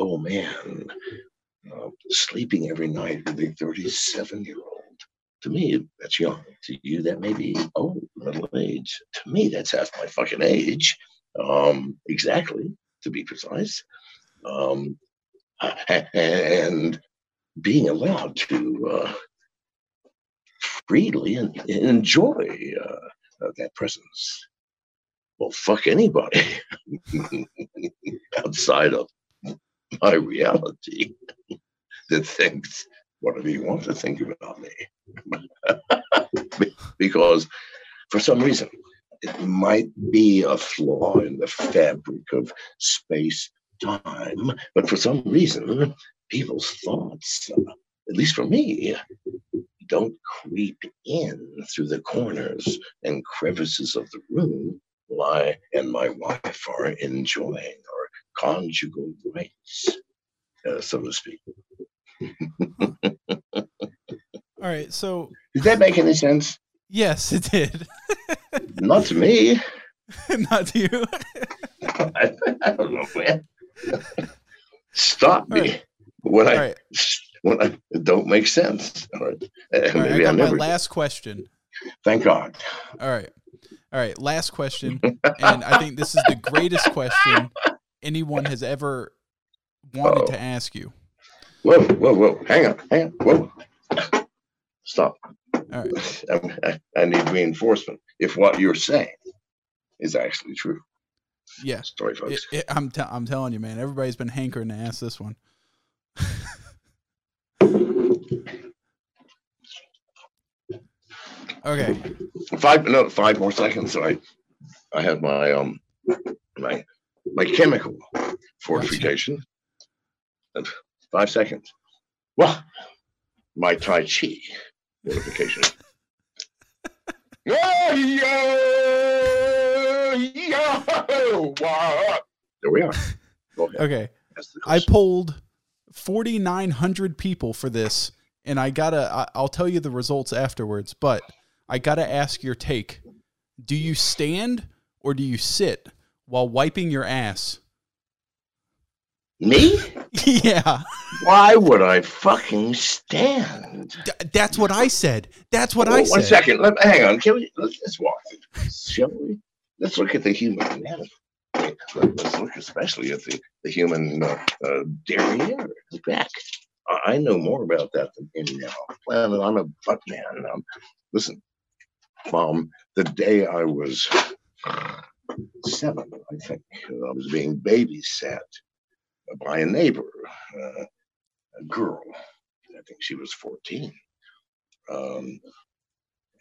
[0.01, 0.87] Oh man,
[1.71, 4.83] uh, sleeping every night with a 37 year old.
[5.43, 6.43] To me, that's young.
[6.65, 8.99] To you, that may be old, middle age.
[9.15, 10.97] To me, that's half my fucking age.
[11.39, 12.65] Um, exactly,
[13.03, 13.83] to be precise.
[14.47, 14.99] Um,
[15.89, 17.01] and
[17.61, 19.13] being allowed to uh,
[20.89, 21.37] freely
[21.69, 24.47] enjoy uh, that presence.
[25.39, 26.45] Well, fuck anybody
[28.39, 29.09] outside of
[30.01, 31.15] my reality
[32.11, 32.87] that thinks
[33.21, 34.71] whatever you want to think about me.
[36.99, 37.49] because
[38.11, 38.69] for some reason,
[39.23, 43.51] it might be a flaw in the fabric of space
[43.83, 45.95] time, but for some reason,
[46.33, 47.73] people's thoughts, uh,
[48.09, 48.97] at least for me,
[49.89, 51.39] don't creep in
[51.71, 57.55] through the corners and crevices of the room while I and my wife are enjoying
[57.93, 59.99] our conjugal rights,
[60.67, 61.41] uh, so to speak.
[64.63, 66.59] All right, so did that make any sense?
[66.89, 67.87] Yes, it did.
[68.81, 69.61] Not to me.
[70.51, 71.05] Not to you.
[71.83, 73.45] I, I, don't know, man.
[74.93, 75.85] Stop me right.
[76.23, 76.79] When I right
[77.43, 79.09] when I don't make sense.
[79.15, 79.51] All right.
[79.75, 81.47] All right I my last question.
[82.05, 82.57] Thank God.
[83.01, 83.31] All right.
[83.93, 84.19] All right.
[84.19, 85.01] Last question.
[85.03, 87.51] and I think this is the greatest question
[88.03, 89.13] anyone has ever
[89.95, 90.27] wanted Uh-oh.
[90.27, 90.93] to ask you.
[91.63, 92.45] Whoa, whoa, whoa.
[92.47, 92.79] Hang on.
[92.91, 93.13] Hang on.
[93.21, 93.53] Whoa.
[94.85, 95.17] Stop.
[95.55, 96.25] All right.
[96.65, 99.15] I, I need reinforcement if what you're saying
[100.01, 100.81] is actually true.
[101.63, 101.83] Yeah.
[101.83, 102.47] Sorry, folks.
[102.51, 105.37] It, it, I'm, t- I'm telling you, man, everybody's been hankering to ask this one.
[111.65, 111.97] Okay.
[112.59, 113.93] Five no five more seconds.
[113.93, 114.19] So I
[114.93, 115.79] I have my um
[116.59, 116.85] my
[117.35, 117.97] my chemical
[118.61, 119.45] fortification.
[120.55, 120.69] And
[121.11, 121.73] five seconds.
[122.37, 122.63] Well,
[123.57, 124.35] my Tai Chi
[125.05, 125.63] fortification.
[132.63, 132.93] there we are.
[133.79, 134.09] Okay.
[134.67, 135.41] I pulled
[135.93, 138.13] 4,900 people for this,
[138.45, 141.23] and I gotta, I'll tell you the results afterwards, but
[141.69, 143.01] I got to ask your take.
[143.65, 144.67] Do you stand
[145.01, 145.89] or do you sit
[146.27, 147.61] while wiping your ass?
[149.41, 149.79] Me?
[150.25, 150.83] yeah.
[151.25, 153.97] Why would I fucking stand?
[154.05, 155.29] D- that's what I said.
[155.51, 156.13] That's what I One said.
[156.13, 156.61] One second.
[156.61, 157.21] Let, hang on.
[157.21, 157.51] Can we?
[157.57, 159.39] Let's, let's walk through this, shall we?
[159.81, 161.11] Let's look at the human anatomy.
[161.55, 166.29] Let's look especially at the, the human uh, uh, derriere, his back.
[167.07, 168.73] I, know more about that than any now.
[169.07, 170.45] Planet, I'm a butt man.
[170.53, 170.65] Um,
[171.13, 171.41] listen,
[172.31, 174.09] Mom, the day I was
[175.67, 178.41] seven, I think, I was being babysat
[179.45, 180.11] by a neighbor,
[180.61, 180.85] uh,
[181.61, 182.03] a girl.
[182.79, 183.93] I think she was 14.
[184.91, 185.41] Um,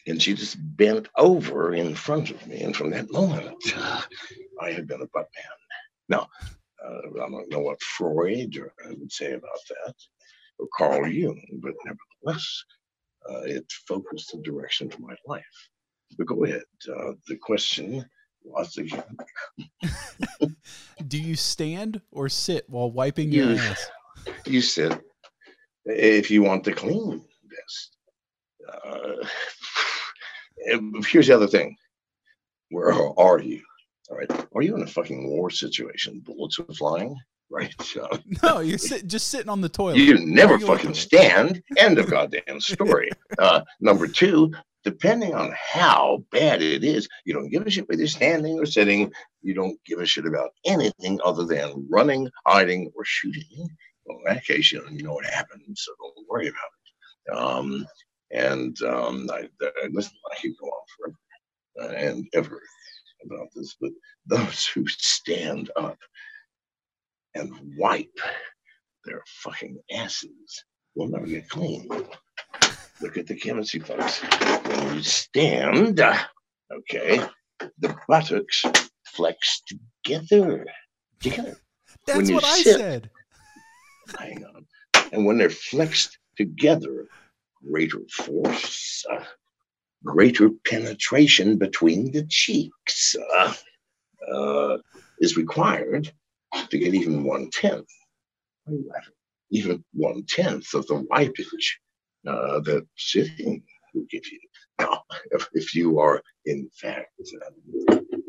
[0.08, 2.62] and she just bent over in front of me.
[2.62, 3.56] And from that moment,
[4.62, 5.58] I had been a butt man.
[6.10, 6.28] Now,
[6.84, 9.94] uh, I don't know what Freud or I would say about that,
[10.60, 12.64] or Carl Jung, but nevertheless,
[13.30, 15.70] uh, it focused the direction of my life.
[16.18, 16.64] But go ahead.
[16.90, 18.06] Uh, the question
[18.44, 19.18] was again.
[21.08, 23.90] Do you stand or sit while wiping your ass?
[24.46, 25.00] You sit
[25.86, 27.98] if you want the clean vest.
[28.86, 29.28] Uh,
[31.08, 31.76] here's the other thing.
[32.70, 33.62] Where are you?
[34.10, 34.48] All right.
[34.56, 36.22] Are you in a fucking war situation?
[36.26, 37.16] Bullets are flying,
[37.50, 37.74] right?
[38.02, 39.98] Uh, No, you're sit, just sitting on the toilet.
[39.98, 41.62] you never you fucking stand.
[41.78, 43.10] End of goddamn story.
[43.40, 44.52] Uh, number two,
[44.84, 48.66] depending on how bad it is, you don't give a shit whether you're standing or
[48.66, 49.12] sitting.
[49.42, 53.68] You don't give a shit about anything other than running, hiding, or shooting.
[54.06, 57.38] Well, in that case, you know, you know what happened, so don't worry about it.
[57.38, 57.86] Um,
[58.34, 62.62] and um, I, I listen, I could go on forever uh, and ever
[63.26, 63.92] about this, but
[64.26, 65.98] those who stand up
[67.36, 68.20] and wipe
[69.06, 70.64] their fucking asses
[70.96, 71.88] will never get clean.
[73.02, 74.20] Look at the chemistry, folks.
[74.20, 76.00] When you stand,
[76.72, 77.22] okay,
[77.80, 78.64] the buttocks
[79.06, 79.64] flex
[80.04, 80.66] together.
[81.20, 81.58] Together.
[82.06, 83.10] That's what I said.
[84.20, 84.66] Hang on.
[85.12, 87.08] And when they're flexed together,
[87.70, 89.24] greater force, uh,
[90.04, 93.54] greater penetration between the cheeks uh,
[94.34, 94.78] uh,
[95.20, 96.12] is required
[96.70, 97.90] to get even one tenth,
[99.52, 101.78] even one tenth of the wipage
[102.28, 104.40] uh, that sitting will give you.
[104.80, 107.10] Now, if, if you are in fact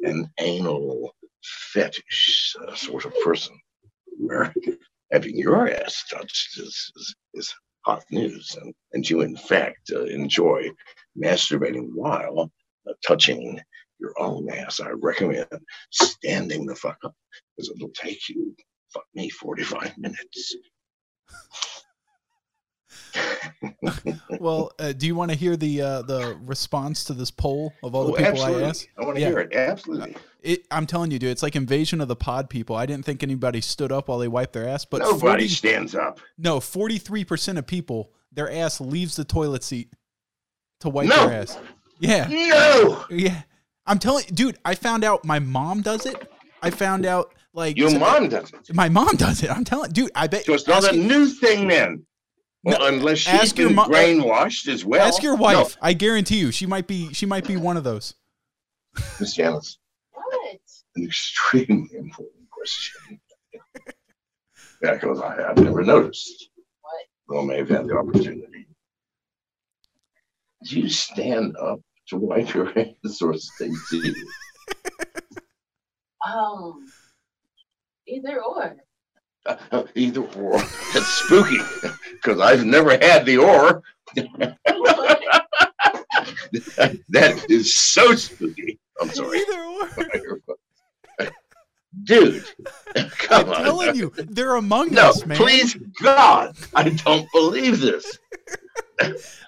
[0.03, 3.59] an anal fetish uh, sort of person,
[4.19, 4.53] where
[5.11, 7.55] having your ass touched is, is, is
[7.85, 10.71] hot news, and, and you in fact uh, enjoy
[11.21, 12.51] masturbating while
[12.89, 13.61] uh, touching
[13.99, 15.47] your own ass, I recommend
[15.91, 17.15] standing the fuck up
[17.57, 18.55] because it'll take you,
[18.93, 20.57] fuck me, 45 minutes.
[24.41, 27.95] Well, uh, do you want to hear the uh, the response to this poll of
[27.95, 28.65] all the Oh, people absolutely.
[28.65, 28.89] I asked?
[28.99, 29.29] I want to Yeah.
[29.29, 29.53] hear it.
[29.55, 30.17] Absolutely.
[30.43, 32.75] It, I'm telling you, dude, it's like invasion of the pod people.
[32.75, 35.95] I didn't think anybody stood up while they wiped their ass, but Nobody 40 stands
[35.95, 36.21] up.
[36.39, 39.89] no, 43 percent of people, their ass leaves the toilet seat
[40.81, 41.29] to wipe No.
[41.29, 41.59] their ass.
[42.01, 43.05] Yeah, No!
[43.11, 43.43] yeah.
[43.87, 44.59] I'm telling, dude.
[44.65, 46.29] I found out my mom does it.
[46.63, 48.75] I found out like Your mom doesn't.
[48.75, 49.51] My mom does it.
[49.51, 50.11] I'm telling, dude.
[50.15, 50.45] I bet.
[50.45, 51.67] So it's not ask, a new thing
[52.65, 52.79] then.
[52.79, 55.07] No, unless she's ask your been mo- brainwashed as well.
[55.07, 55.77] ask your No, wife.
[55.83, 57.13] I guarantee you, she might be.
[57.13, 58.15] She might be one of those.
[59.21, 59.79] Miss Janice,
[60.13, 60.59] What?
[60.97, 63.21] an extremely important question.
[64.83, 66.51] yeah, because I have never noticed.
[66.83, 67.05] What?
[67.37, 68.67] Well, may have had the opportunity.
[70.69, 74.15] Do you stand up to wipe your hands or stay seated?
[76.25, 76.87] Um,
[78.07, 78.77] either or.
[79.45, 80.59] Uh, either or.
[80.95, 81.59] That's spooky
[82.13, 83.83] because I've never had the or.
[87.09, 88.79] that is so spooky.
[89.01, 89.41] I'm sorry.
[89.41, 91.29] Either or.
[92.05, 92.45] Dude,
[93.19, 93.55] come on.
[93.57, 95.37] I'm telling you, they're among No, us, man.
[95.37, 98.19] please, God, I don't believe this.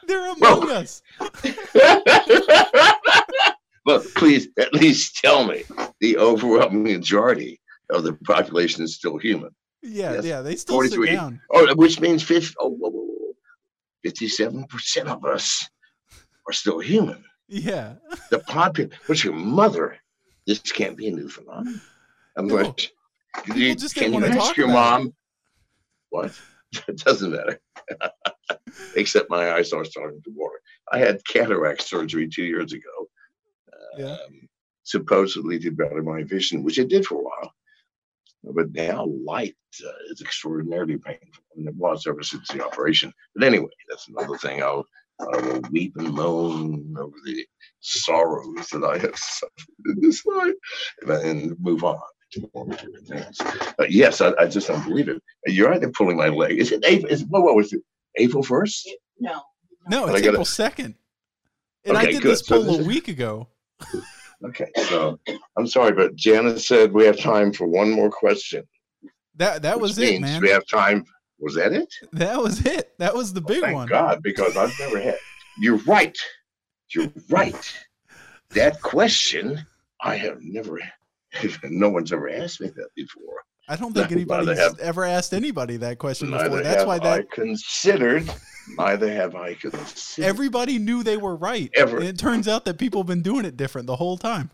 [0.06, 1.02] They're among us.
[3.86, 5.64] but please, at least tell me
[6.00, 9.50] the overwhelming majority of the population is still human.
[9.84, 10.24] Yeah, Yes.
[10.24, 10.40] yeah.
[10.42, 11.14] They still sit 43.
[11.16, 11.40] down.
[11.50, 13.34] Oh, which means 50, oh, whoa, whoa, whoa.
[14.04, 15.68] 57% of us
[16.46, 17.22] are still human.
[17.48, 17.94] Yeah.
[18.30, 19.98] The population, what's your mother?
[20.46, 21.80] This can't be a new phenomenon.
[22.36, 22.56] I'm No.
[22.56, 22.74] going,
[23.54, 25.14] you, just can you ask your mom?
[26.10, 26.38] What?
[26.88, 27.60] it doesn't matter.
[28.96, 30.58] Except my eyes are starting to water.
[30.90, 33.08] I had cataract surgery two years ago.
[33.98, 34.12] Yeah.
[34.12, 34.48] Um,
[34.82, 37.52] supposedly to better my vision, which it did for a while.
[38.52, 43.12] But now light uh, is extraordinarily painful, and it was ever since the operation.
[43.34, 44.62] But anyway, that's another thing.
[44.62, 44.84] I'll,
[45.20, 47.46] I will weep and moan over the
[47.80, 49.52] sorrows that I have suffered
[49.86, 50.54] in this life,
[51.02, 51.98] and, and move on
[52.52, 52.76] for me.
[53.08, 53.40] Thanks.
[53.40, 55.22] Uh, yes, I, I just don't believe it.
[55.46, 56.58] You're either pulling my leg.
[56.58, 57.12] Is it April?
[57.12, 57.80] Is, what, what was it?
[58.16, 58.86] April 1st?
[59.20, 59.40] No.
[59.88, 60.94] No, But I it's gotta- April second.
[61.84, 62.32] And I did good.
[62.32, 63.48] this So poll this a week ago.
[64.44, 65.18] Okay, so
[65.56, 68.64] I'm sorry, but Janice said we have time for one more question.
[69.36, 70.42] That that was it, man.
[70.42, 71.04] We have time.
[71.38, 71.92] Was that it?
[72.12, 72.92] That was it.
[72.98, 73.88] That was the oh, big Thank one.
[73.88, 75.16] God, because I've never had.
[75.58, 76.16] You're right.
[76.94, 77.74] You're right.
[78.50, 79.66] That question,
[80.00, 80.80] I have never.
[81.64, 83.42] No one's ever asked me that before.
[83.68, 86.48] I don't think anybody's have- ever asked anybody that question before.
[86.48, 88.30] Neither That's have why I considered.
[88.76, 90.28] Neither have I considered.
[90.28, 91.70] everybody knew they were right.
[91.74, 91.96] Ever.
[91.98, 94.50] And it turns out that people have been doing it different the whole time.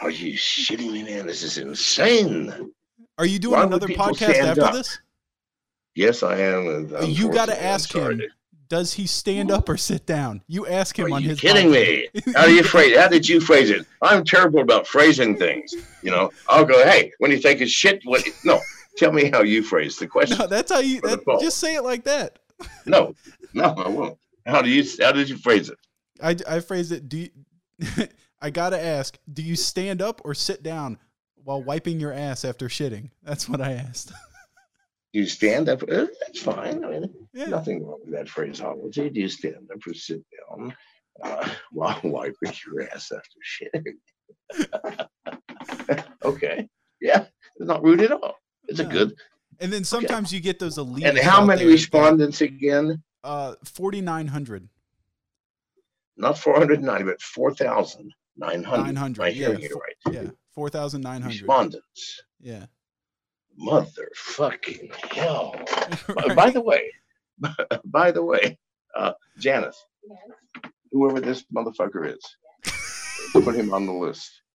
[0.00, 1.26] Are you shitting me, man?
[1.26, 2.72] This is insane.
[3.18, 4.72] Are you doing Why another podcast after up?
[4.72, 4.98] this?
[5.94, 6.64] Yes, I am.
[6.64, 8.22] You unfortunately, I'm ask him.
[8.70, 10.42] Does he stand up or sit down?
[10.46, 12.14] You ask him Are on you his kidding podcast.
[12.24, 12.32] me?
[12.34, 12.96] How do you phrase?
[12.96, 13.84] How did you phrase it?
[14.00, 15.74] I'm terrible about phrasing things.
[16.02, 18.60] You know, I'll go, "Hey, when you take a shit, what?" No,
[18.96, 20.38] tell me how you phrase the question.
[20.38, 22.38] No, that's how you that, just say it like that.
[22.86, 23.16] No,
[23.54, 24.16] no, I won't.
[24.46, 24.84] How do you?
[25.00, 25.78] How did you phrase it?
[26.22, 27.08] I I phrased it.
[27.08, 27.28] Do you,
[28.40, 29.18] I gotta ask?
[29.32, 30.96] Do you stand up or sit down
[31.42, 33.10] while wiping your ass after shitting?
[33.24, 34.12] That's what I asked.
[35.12, 35.82] Do you stand up?
[35.82, 36.84] Uh, That's fine.
[36.84, 37.46] I mean, Yeah.
[37.46, 39.10] nothing wrong with that phraseology.
[39.10, 40.74] Do you stand up or sit down
[41.22, 43.96] uh, while wiping your ass after shitting?
[46.24, 46.68] okay.
[47.00, 48.36] Yeah, it's not rude at all.
[48.68, 49.14] It's a good.
[49.58, 51.04] And then sometimes you get those elite.
[51.04, 53.02] And how many respondents again?
[53.24, 54.68] Uh, forty nine hundred.
[56.16, 58.12] Not 490, but 4,900.
[58.94, 60.14] 900, Am I yeah, hearing you right?
[60.14, 61.40] Yeah, four thousand nine hundred.
[61.40, 62.22] Respondents.
[62.40, 62.66] Yeah.
[63.58, 65.54] Motherfucking hell.
[66.08, 66.36] By- Right.
[66.36, 66.90] By the way,
[67.84, 68.58] by the way,
[68.94, 70.18] uh, Janice, Yes.
[70.92, 72.20] whoever this motherfucker is,
[73.32, 74.42] put him on the list.